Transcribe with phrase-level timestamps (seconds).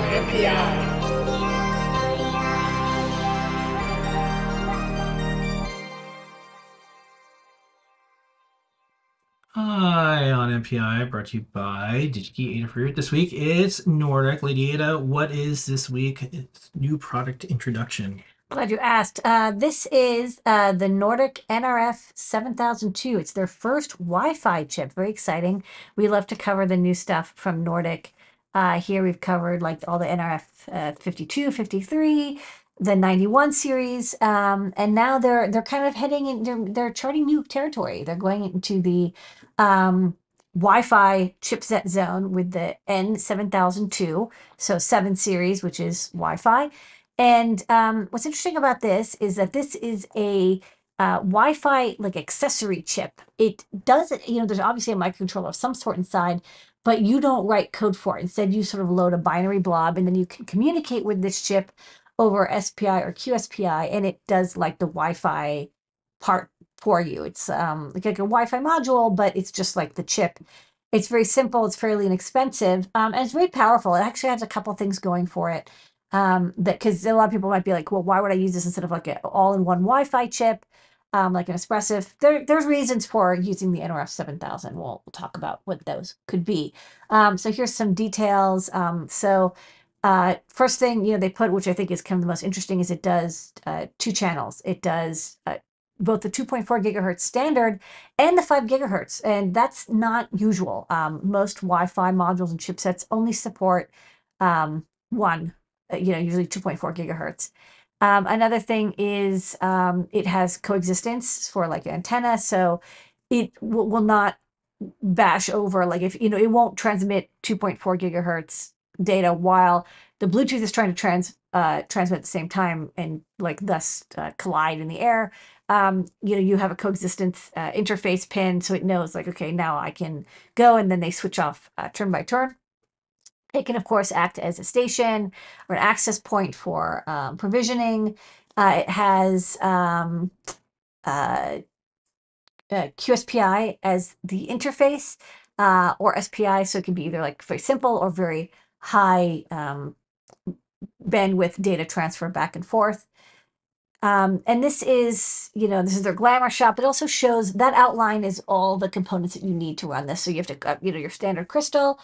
[0.00, 1.00] on NPI.
[9.56, 12.94] Eye on NPI, brought to you by DigiKey Adafruit.
[12.94, 14.42] This week it's Nordic.
[14.42, 16.22] Lady Ada, what is this week?
[16.32, 18.22] It's new product introduction.
[18.48, 19.20] Glad you asked.
[19.24, 23.18] Uh, this is uh, the Nordic NRF 7002.
[23.18, 24.92] It's their first Wi-Fi chip.
[24.92, 25.62] Very exciting.
[25.94, 28.14] We love to cover the new stuff from Nordic.
[28.54, 32.40] Uh, here we've covered like all the NRF uh, 52, 53,
[32.80, 36.42] the 91 series, um, and now they're they're kind of heading in.
[36.42, 38.02] They're, they're charting new territory.
[38.02, 39.12] They're going into the
[39.58, 40.16] um,
[40.54, 46.70] Wi-Fi chipset zone with the N7002, so 7 series, which is Wi-Fi.
[47.18, 50.60] And um, what's interesting about this is that this is a
[50.98, 53.20] uh, Wi-Fi like accessory chip.
[53.38, 56.42] It doesn't, you know, there's obviously a microcontroller of some sort inside,
[56.84, 58.22] but you don't write code for it.
[58.22, 61.42] Instead, you sort of load a binary blob and then you can communicate with this
[61.42, 61.72] chip
[62.18, 65.68] over SPI or QSPI, and it does like the Wi-Fi
[66.20, 67.24] part for you.
[67.24, 70.38] It's um, like, a Wi-Fi module, but it's just like the chip.
[70.92, 71.64] It's very simple.
[71.66, 73.94] It's fairly inexpensive, um, and it's very powerful.
[73.94, 75.70] It actually has a couple things going for it.
[76.12, 78.52] Um, that because a lot of people might be like, well, why would I use
[78.52, 80.66] this instead of like an all-in-one Wi-Fi chip,
[81.12, 82.14] um, like an Espressif?
[82.20, 84.74] There, there's reasons for using the NRF 7000.
[84.76, 86.72] We'll, we'll talk about what those could be.
[87.10, 88.70] Um, so here's some details.
[88.72, 89.54] Um, so
[90.02, 92.42] uh, first thing, you know, they put, which I think is kind of the most
[92.42, 94.62] interesting, is it does uh, two channels.
[94.64, 95.58] It does uh,
[95.98, 97.80] both the 2.4 gigahertz standard
[98.18, 100.86] and the 5 gigahertz, and that's not usual.
[100.88, 103.90] Um, most Wi-Fi modules and chipsets only support
[104.40, 105.54] um, one,
[105.92, 107.50] uh, you know, usually 2.4 gigahertz.
[108.00, 112.80] Um, another thing is um, it has coexistence for like antenna, so
[113.28, 114.38] it will, not
[115.02, 119.86] bash over like if you know it won't transmit 2.4 gigahertz data while
[120.20, 124.04] the Bluetooth is trying to trans uh, transmit at the same time and like thus
[124.16, 125.32] uh, collide in the air.
[125.68, 129.52] Um, you know, you have a coexistence uh, interface pin, so it knows like, okay,
[129.52, 130.26] now I can
[130.56, 132.56] go, and then they switch off uh, turn by turn.
[133.52, 135.32] It can, of course, act as a station
[135.68, 138.16] or an access point for um, provisioning.
[138.56, 140.30] Uh, it has um,
[141.04, 141.58] uh,
[142.70, 145.16] QSPI as the interface
[145.58, 148.50] or SPI, so it can be either like very simple or very
[148.80, 149.96] high um,
[151.06, 153.06] bandwidth data transfer back and forth.
[154.02, 156.78] Um, and this is, you know, this is their glamour shop.
[156.78, 160.22] It also shows that outline is all the components that you need to run this.
[160.22, 162.00] So you have to, uh, you know, your standard crystal,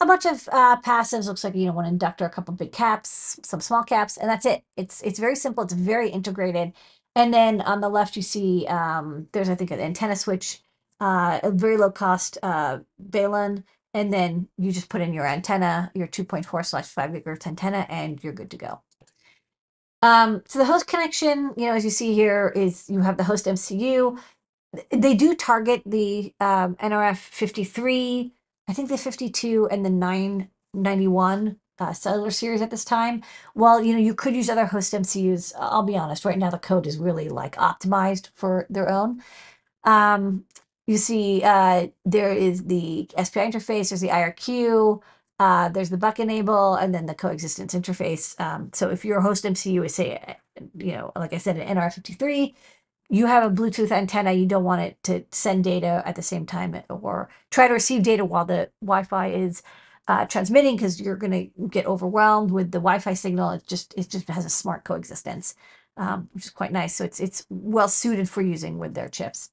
[0.00, 1.26] a bunch of uh, passives.
[1.26, 4.46] Looks like you know one inductor, a couple big caps, some small caps, and that's
[4.46, 4.64] it.
[4.76, 5.64] It's it's very simple.
[5.64, 6.72] It's very integrated.
[7.16, 10.62] And then on the left, you see um, there's I think an antenna switch,
[11.00, 12.78] uh, a very low cost uh,
[13.10, 17.86] Balun, and then you just put in your antenna, your 2.4 slash 5 gigahertz antenna,
[17.88, 18.80] and you're good to go.
[20.02, 23.24] Um, so the host connection, you know, as you see here, is you have the
[23.24, 24.18] host MCU.
[24.90, 28.32] They do target the um, NRF 53,
[28.70, 33.20] I think the 52 and the 991 uh, cellular series at this time.
[33.56, 35.52] Well, you know, you could use other host MCUs.
[35.58, 39.24] I'll be honest, right now the code is really like optimized for their own.
[39.82, 40.44] Um,
[40.86, 45.02] you see uh, there is the SPI interface, there's the IRQ,
[45.40, 48.38] uh, there's the buck enable, and then the coexistence interface.
[48.40, 51.76] Um, so if your host MCU is say, uh, you know, like I said, an
[51.76, 52.54] NR53,
[53.10, 56.46] you have a Bluetooth antenna, you don't want it to send data at the same
[56.46, 59.62] time or try to receive data while the Wi-Fi is
[60.08, 63.50] uh, transmitting because you're going to get overwhelmed with the Wi-Fi signal.
[63.50, 65.56] It just it just has a smart coexistence,
[65.96, 66.94] um, which is quite nice.
[66.96, 69.50] So it's it's well suited for using with their chips.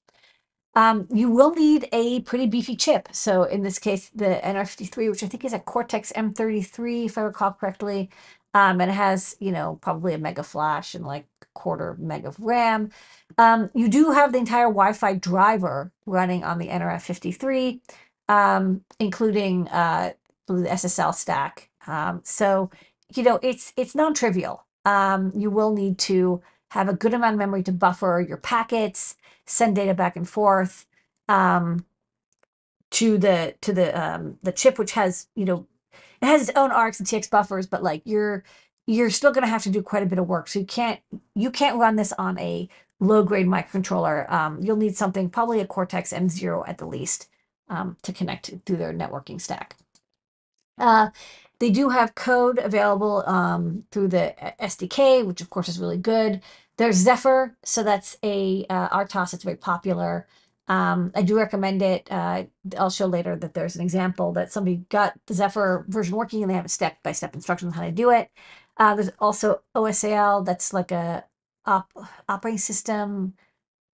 [0.76, 3.10] Um, you will need a pretty beefy chip.
[3.12, 7.22] So in this case, the NR53, which I think is a Cortex M33, if I
[7.22, 8.12] recall correctly,
[8.54, 12.40] um, and it has, you know, probably a mega flash and like quarter meg of
[12.40, 12.92] RAM.
[13.38, 17.80] Um, you do have the entire Wi-Fi driver running on the NRF53,
[18.30, 20.14] um, including uh,
[20.48, 21.70] the SSL stack.
[21.88, 22.70] Um, so,
[23.16, 24.66] you know, it's it's non-trivial.
[24.86, 26.42] Um, you will need to
[26.72, 29.16] have a good amount of memory to buffer your packets,
[29.46, 30.86] send data back and forth
[31.28, 31.86] um,
[32.92, 35.68] to the to the um, the chip, which has you know
[36.22, 38.44] it has its own RX and TX buffers, but like you're
[38.86, 40.48] you're still going to have to do quite a bit of work.
[40.48, 41.00] So you can't
[41.36, 42.70] you can't run this on a
[43.00, 44.30] low grade microcontroller.
[44.32, 47.30] Um, you'll need something probably a Cortex M0 at the least
[47.70, 49.76] um, to connect through their networking stack.
[50.78, 51.10] Uh,
[51.60, 56.42] they do have code available um, through the SDK, which of course is really good.
[56.78, 60.28] There's Zephyr, so that's a uh, RTOS that's very popular.
[60.68, 62.08] Um, I do recommend it.
[62.12, 62.46] Uh,
[62.78, 66.50] I'll show later that there's an example that somebody got the Zephyr version working and
[66.50, 68.30] they have a step by step instructions on how to do it.
[68.78, 71.26] Uh, there's also OSAL, that's like a
[71.66, 71.92] op-
[72.30, 73.34] operating system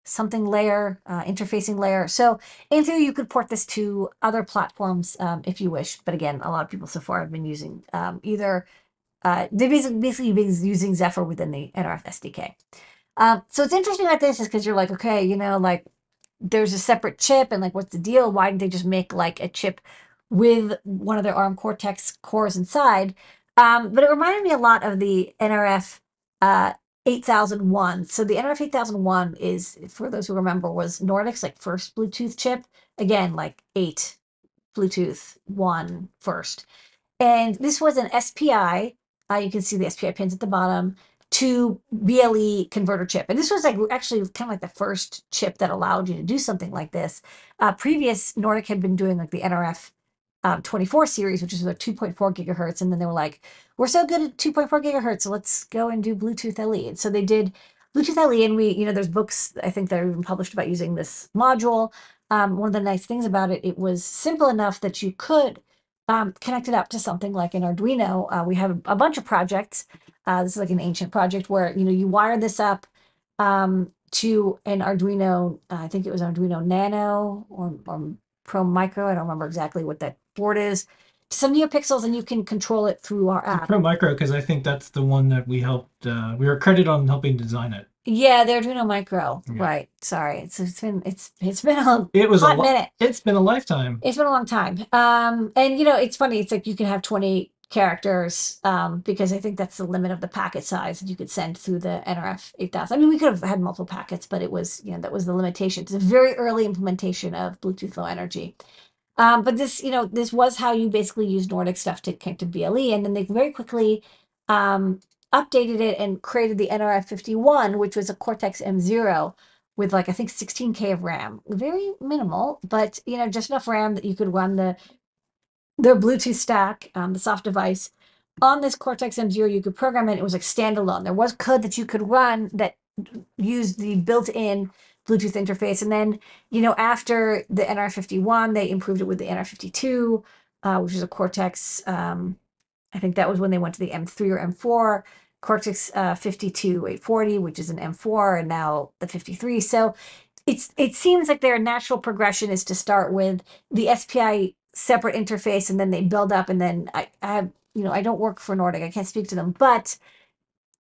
[0.05, 2.07] something layer, uh, interfacing layer.
[2.07, 2.39] So
[2.69, 5.97] in theory, you could port this to other platforms um, if you wish.
[6.03, 8.65] But again, a lot of people so far have been using um, either
[9.23, 12.55] uh, they've basically, basically been using Zephyr within the NRF SDK.
[13.15, 15.85] Um, so it's interesting about this is because you're like, okay, you know, like
[16.43, 18.31] there's a separate chip, and like, what's the deal?
[18.31, 19.81] Why didn't they just make like a chip
[20.29, 23.15] with one of their ARM Cortex cores inside?
[23.57, 25.99] Um, but it reminded me a lot of the NRF
[26.41, 26.73] uh,
[27.05, 28.05] 8001.
[28.05, 32.65] So the NRF 8001 is, for those who remember, was Nordic's like first Bluetooth chip.
[32.97, 34.17] Again, like eight
[34.75, 36.65] Bluetooth one first.
[37.19, 38.95] And this was an SPI.
[39.31, 40.95] Uh, you can see the SPI pins at the bottom
[41.33, 43.25] to BLE converter chip.
[43.27, 46.23] And this was like actually kind of like the first chip that allowed you to
[46.23, 47.23] do something like this.
[47.59, 49.91] Uh, previous Nordic had been doing like the NRF
[50.43, 52.81] um, 24 series, which is about 2.4 gigahertz.
[52.81, 53.41] And then they were like,
[53.77, 56.87] we're so good at 2.4 gigahertz, so let's go and do Bluetooth LE.
[56.87, 57.51] And so they did
[57.95, 60.67] Bluetooth LE, and we, you know, there's books I think that are even published about
[60.67, 61.91] using this module.
[62.29, 65.61] Um, one of the nice things about it, it was simple enough that you could
[66.07, 68.27] um, connect it up to something like an Arduino.
[68.31, 69.87] Uh, we have a bunch of projects.
[70.25, 72.87] Uh, this is like an ancient project where you know you wire this up
[73.39, 75.59] um, to an Arduino.
[75.69, 79.07] Uh, I think it was Arduino Nano or, or Pro Micro.
[79.07, 80.85] I don't remember exactly what that board is.
[81.29, 83.67] Some NeoPixels, and you can control it through our app.
[83.67, 86.05] Pro Micro, because I think that's the one that we helped.
[86.05, 87.87] Uh, we were credited on helping design it.
[88.05, 89.41] Yeah, the Arduino micro.
[89.47, 89.63] Yeah.
[89.63, 89.89] Right.
[90.01, 90.39] Sorry.
[90.39, 92.89] It's it's been it's it's been a It was a hot lo- minute.
[92.99, 93.99] It's been a lifetime.
[94.03, 94.85] It's been a long time.
[94.91, 96.39] Um, and you know, it's funny.
[96.39, 100.21] It's like you can have twenty characters um, because I think that's the limit of
[100.21, 102.95] the packet size that you could send through the NRF 8000.
[102.95, 105.25] I mean, we could have had multiple packets, but it was, you know, that was
[105.25, 105.83] the limitation.
[105.83, 108.55] It's a very early implementation of Bluetooth Low Energy.
[109.17, 112.39] Um, but this, you know, this was how you basically use Nordic stuff to connect
[112.39, 112.93] to BLE.
[112.93, 114.03] And then they very quickly
[114.47, 114.99] um,
[115.33, 119.33] updated it and created the NRF 51, which was a Cortex M0
[119.75, 121.41] with like, I think 16K of RAM.
[121.47, 124.75] Very minimal, but, you know, just enough RAM that you could run the
[125.77, 127.91] their Bluetooth stack, um, the soft device,
[128.41, 130.17] on this Cortex M0, you could program it.
[130.17, 131.03] It was like standalone.
[131.03, 132.75] There was code that you could run that
[133.37, 134.71] used the built-in
[135.07, 135.81] Bluetooth interface.
[135.81, 140.23] And then, you know, after the NR51, they improved it with the NR52,
[140.63, 141.83] uh, which is a Cortex.
[141.87, 142.37] Um,
[142.93, 145.03] I think that was when they went to the M3 or M4.
[145.41, 149.59] Cortex uh, 52 840, which is an M4, and now the 53.
[149.59, 149.93] So
[150.47, 155.69] it's it seems like their natural progression is to start with the SPI separate interface
[155.69, 158.39] and then they build up and then I, I have you know I don't work
[158.39, 159.51] for Nordic I can't speak to them.
[159.57, 159.97] But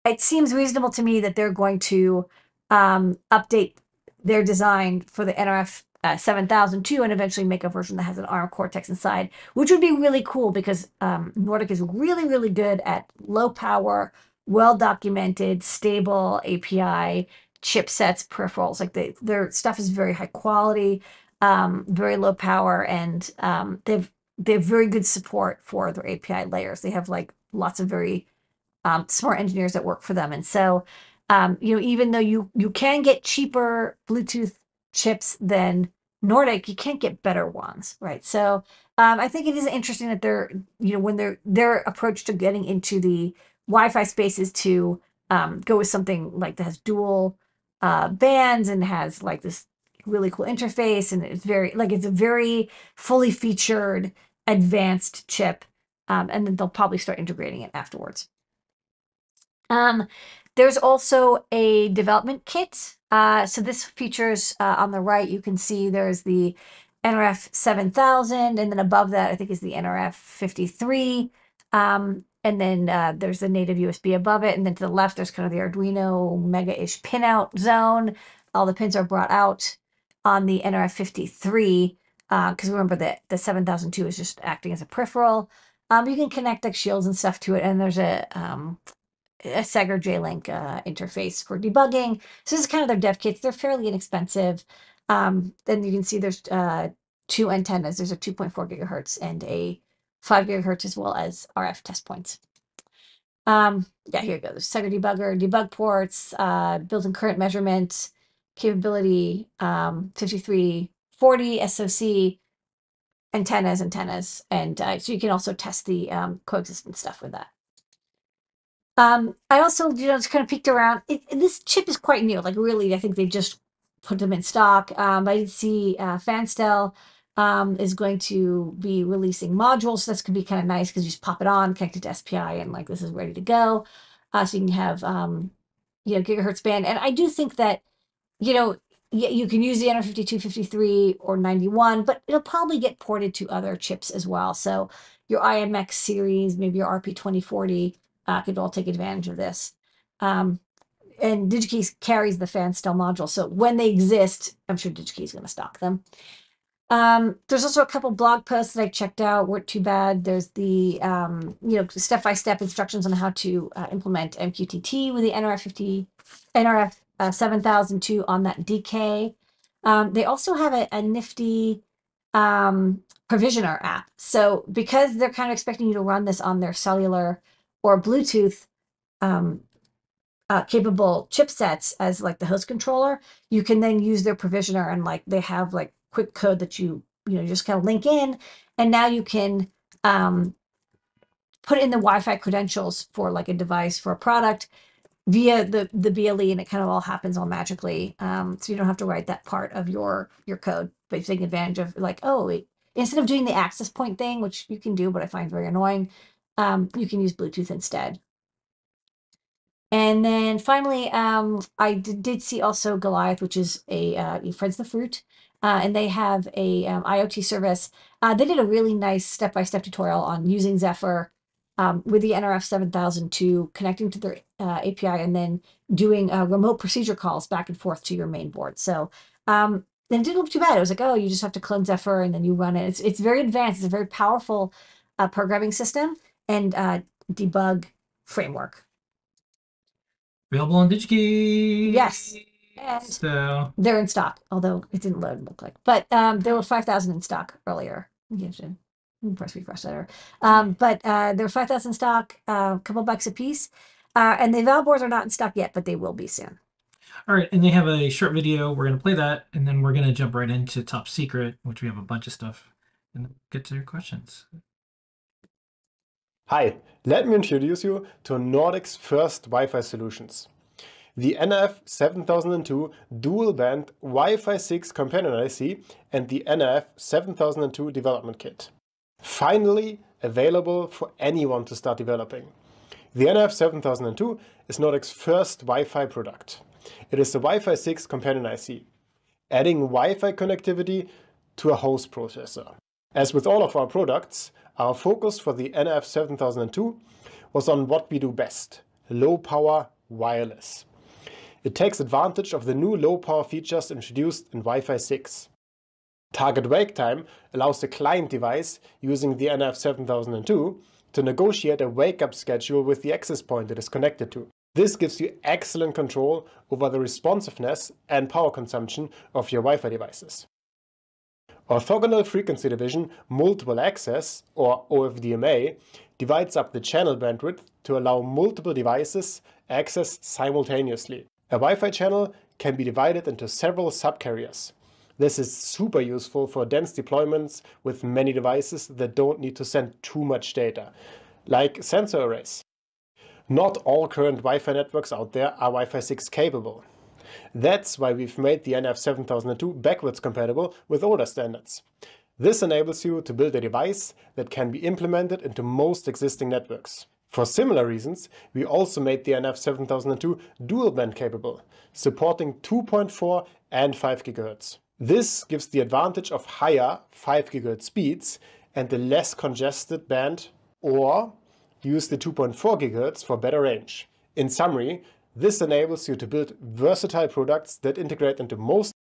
[0.05, 2.27] it seems reasonable to me that they're going to
[2.69, 3.75] um, update
[4.23, 8.25] their design for the NRF uh, 7002 and eventually make a version that has an
[8.25, 12.81] ARM Cortex inside which would be really cool because um, Nordic is really really good
[12.85, 14.11] at low power
[14.45, 17.27] well documented stable API
[17.61, 21.01] chipsets peripherals like they, their stuff is very high quality
[21.43, 26.49] um, very low power, and um, they've they have very good support for their API
[26.49, 26.79] layers.
[26.81, 28.27] They have like lots of very
[28.85, 30.85] um, smart engineers that work for them, and so
[31.29, 34.53] um, you know even though you you can get cheaper Bluetooth
[34.93, 35.89] chips than
[36.21, 38.23] Nordic, you can't get better ones, right?
[38.23, 38.63] So
[38.97, 40.49] um, I think it is interesting that they're
[40.79, 43.35] you know when their their approach to getting into the
[43.67, 47.37] Wi-Fi space is to um, go with something like that has dual
[47.81, 49.65] uh, bands and has like this
[50.05, 54.11] really cool interface and it's very like it's a very fully featured
[54.47, 55.65] advanced chip
[56.07, 58.29] um, and then they'll probably start integrating it afterwards.
[59.69, 60.07] Um,
[60.55, 62.97] there's also a development kit.
[63.09, 66.55] Uh, so this features uh, on the right you can see there's the
[67.05, 71.29] nrf 7000 and then above that i think is the nrf 53
[71.73, 75.17] um, and then uh, there's the native usb above it and then to the left
[75.17, 78.15] there's kind of the arduino mega-ish pinout zone.
[78.55, 79.77] All the pins are brought out
[80.25, 81.97] on the NRF 53,
[82.29, 85.49] because remember that the 7002 is just acting as a peripheral.
[85.89, 88.79] Um, you can connect like shields and stuff to it, and there's a um,
[89.45, 92.21] a SEGGER J-Link uh, interface for debugging.
[92.45, 93.41] So this is kind of their dev kits.
[93.41, 94.63] They're fairly inexpensive.
[95.09, 96.89] Um, then you can see there's uh,
[97.27, 97.97] two antennas.
[97.97, 99.81] There's a 2.4 gigahertz and a
[100.21, 102.39] 5 gigahertz as well as RF test points.
[103.45, 104.65] Um, yeah, here it goes.
[104.65, 108.09] SEGGER debugger, debug ports, uh, built-in current measurement,
[108.55, 112.39] capability, um, 5340 SOC,
[113.33, 117.47] antennas, antennas, and uh, so you can also test the um, coexistence stuff with that.
[118.95, 121.01] Um, I also, you know, just kind of peeked around.
[121.07, 122.41] It, this chip is quite new.
[122.41, 123.59] Like, really, I think they just
[124.03, 124.91] put them in stock.
[124.97, 126.93] Um, I did see uh, Fanstel
[127.37, 129.99] um, is going to be releasing modules.
[129.99, 131.95] So that's going to be kind of nice because you just pop it on, connect
[131.95, 133.85] it to SPI, and like this is ready to go.
[134.31, 135.51] Uh, so you can have, um,
[136.05, 136.85] you know, gigahertz band.
[136.85, 137.81] And I do think that,
[138.39, 138.77] you know,
[139.11, 143.75] you can use the NR52, 53, or 91, but it'll probably get ported to other
[143.75, 144.55] chips as well.
[144.55, 144.89] So
[145.27, 149.73] your IMX series, maybe your RP2040, uh, could all take advantage of this.
[150.19, 150.59] Um,
[151.21, 153.29] and DigiKey carries the Fanstel module.
[153.29, 156.03] So when they exist, I'm sure DigiKey is going to stock them.
[156.89, 159.47] Um, there's also a couple blog posts that I checked out.
[159.47, 160.23] weren't too bad.
[160.23, 165.31] There's the um, you know step-by-step instructions on how to uh, implement MQTT with the
[165.31, 166.05] NRF50
[166.55, 169.35] NRF uh, 7002 on that DK.
[169.83, 171.83] Um, they also have a, a nifty
[172.33, 174.09] um, provisioner app.
[174.17, 177.41] So because they're kind of expecting you to run this on their cellular
[177.81, 178.67] or Bluetooth
[179.21, 179.61] um,
[180.49, 185.03] uh, capable chipsets as like the host controller, you can then use their provisioner and
[185.03, 188.37] like they have like quick code that you you know just kind of link in,
[188.77, 189.69] and now you can
[190.03, 190.53] um,
[191.63, 194.67] put in the Wi-Fi credentials for like a device for a product
[195.27, 198.15] via the the BLE, and it kind of all happens all magically.
[198.19, 201.25] Um, so you don't have to write that part of your your code, but you're
[201.25, 204.79] taking advantage of like oh wait, instead of doing the access point thing, which you
[204.79, 206.09] can do, but I find very annoying,
[206.57, 208.19] um, you can use Bluetooth instead.
[209.91, 214.77] And then finally, um, I did, did see also Golioth, which is a uh, Friends
[214.77, 215.21] the Fruit,
[215.61, 217.91] uh, and they have a um, IoT service.
[218.19, 221.31] Uh, they did a really nice step-by-step tutorial on using Zephyr
[221.77, 225.61] um, with the NRF 7002, connecting to their uh, API, and then
[225.93, 228.77] doing uh, remote procedure calls back and forth to your main board.
[228.77, 229.09] So
[229.47, 230.77] um, it didn't look too bad.
[230.77, 232.87] It was like, oh, you just have to clone Zephyr and then you run it.
[232.87, 233.79] It's it's very advanced.
[233.79, 234.73] It's a very powerful
[235.17, 236.15] uh, programming system
[236.47, 237.01] and uh,
[237.31, 237.85] debug
[238.25, 238.85] framework.
[240.51, 241.93] Available on DigiKey.
[241.93, 242.35] Yes.
[242.77, 245.75] And so they're in stock, although it didn't load look like.
[245.83, 248.09] But um, there were 5,000 in stock earlier.
[248.29, 248.75] You have to
[249.31, 250.07] press refresh there.
[250.41, 253.69] Um, but uh, there were 5,000 stock, a uh, couple bucks a piece.
[254.15, 256.59] Uh, and the eval boards are not in stock yet, but they will be soon.
[257.27, 258.71] All right, and they have a short video.
[258.71, 261.55] We're going to play that, and then we're going to jump right into Top Secret,
[261.63, 262.69] which we have a bunch of stuff,
[263.13, 264.45] and get to your questions.
[266.47, 266.75] Hi,
[267.05, 270.49] let me introduce you to Nordic's first Wi-Fi solutions.
[271.15, 275.79] The NRF7002 dual-band Wi-Fi 6 companion IC
[276.11, 278.71] and the NRF7002 development kit.
[279.23, 282.45] Finally available for anyone to start developing.
[283.15, 284.37] The NRF7002
[284.67, 286.59] is Nordic's first Wi-Fi product.
[287.09, 288.83] It is a Wi-Fi 6 companion IC,
[289.49, 291.07] adding Wi-Fi connectivity
[291.55, 292.75] to a host processor.
[293.15, 296.99] As with all of our products, our focus for the NRF7002
[297.53, 300.83] was on what we do best, low power wireless.
[301.63, 305.47] It takes advantage of the new low power features introduced in Wi-Fi 6.
[306.33, 310.79] Target wake time allows the client device using the NRF7002
[311.13, 314.47] to negotiate a wake-up schedule with the access point it is connected to.
[314.73, 320.47] This gives you excellent control over the responsiveness and power consumption of your Wi-Fi devices.
[321.69, 325.77] Orthogonal frequency division multiple access, or OFDMA,
[326.17, 331.27] divides up the channel bandwidth to allow multiple devices access simultaneously.
[331.51, 334.71] A Wi-Fi channel can be divided into several subcarriers.
[335.19, 340.01] This is super useful for dense deployments with many devices that don't need to send
[340.01, 340.91] too much data,
[341.45, 342.63] like sensor arrays.
[343.47, 346.83] Not all current Wi-Fi networks out there are Wi-Fi 6 capable.
[347.53, 351.83] That's why we've made the nRF7002 backwards compatible with older standards.
[352.39, 357.05] This enables you to build a device that can be implemented into most existing networks.
[357.29, 364.23] For similar reasons, we also made the nRF7002 dual band capable, supporting 2.4 and 5
[364.23, 364.79] GHz.
[364.99, 368.39] This gives the advantage of higher 5 GHz speeds
[368.75, 370.49] and the less congested band,
[370.81, 371.33] or
[371.81, 374.07] use the 2.4 GHz for better range.
[374.35, 375.03] In summary,
[375.35, 378.93] this enables you to build versatile products that integrate into most.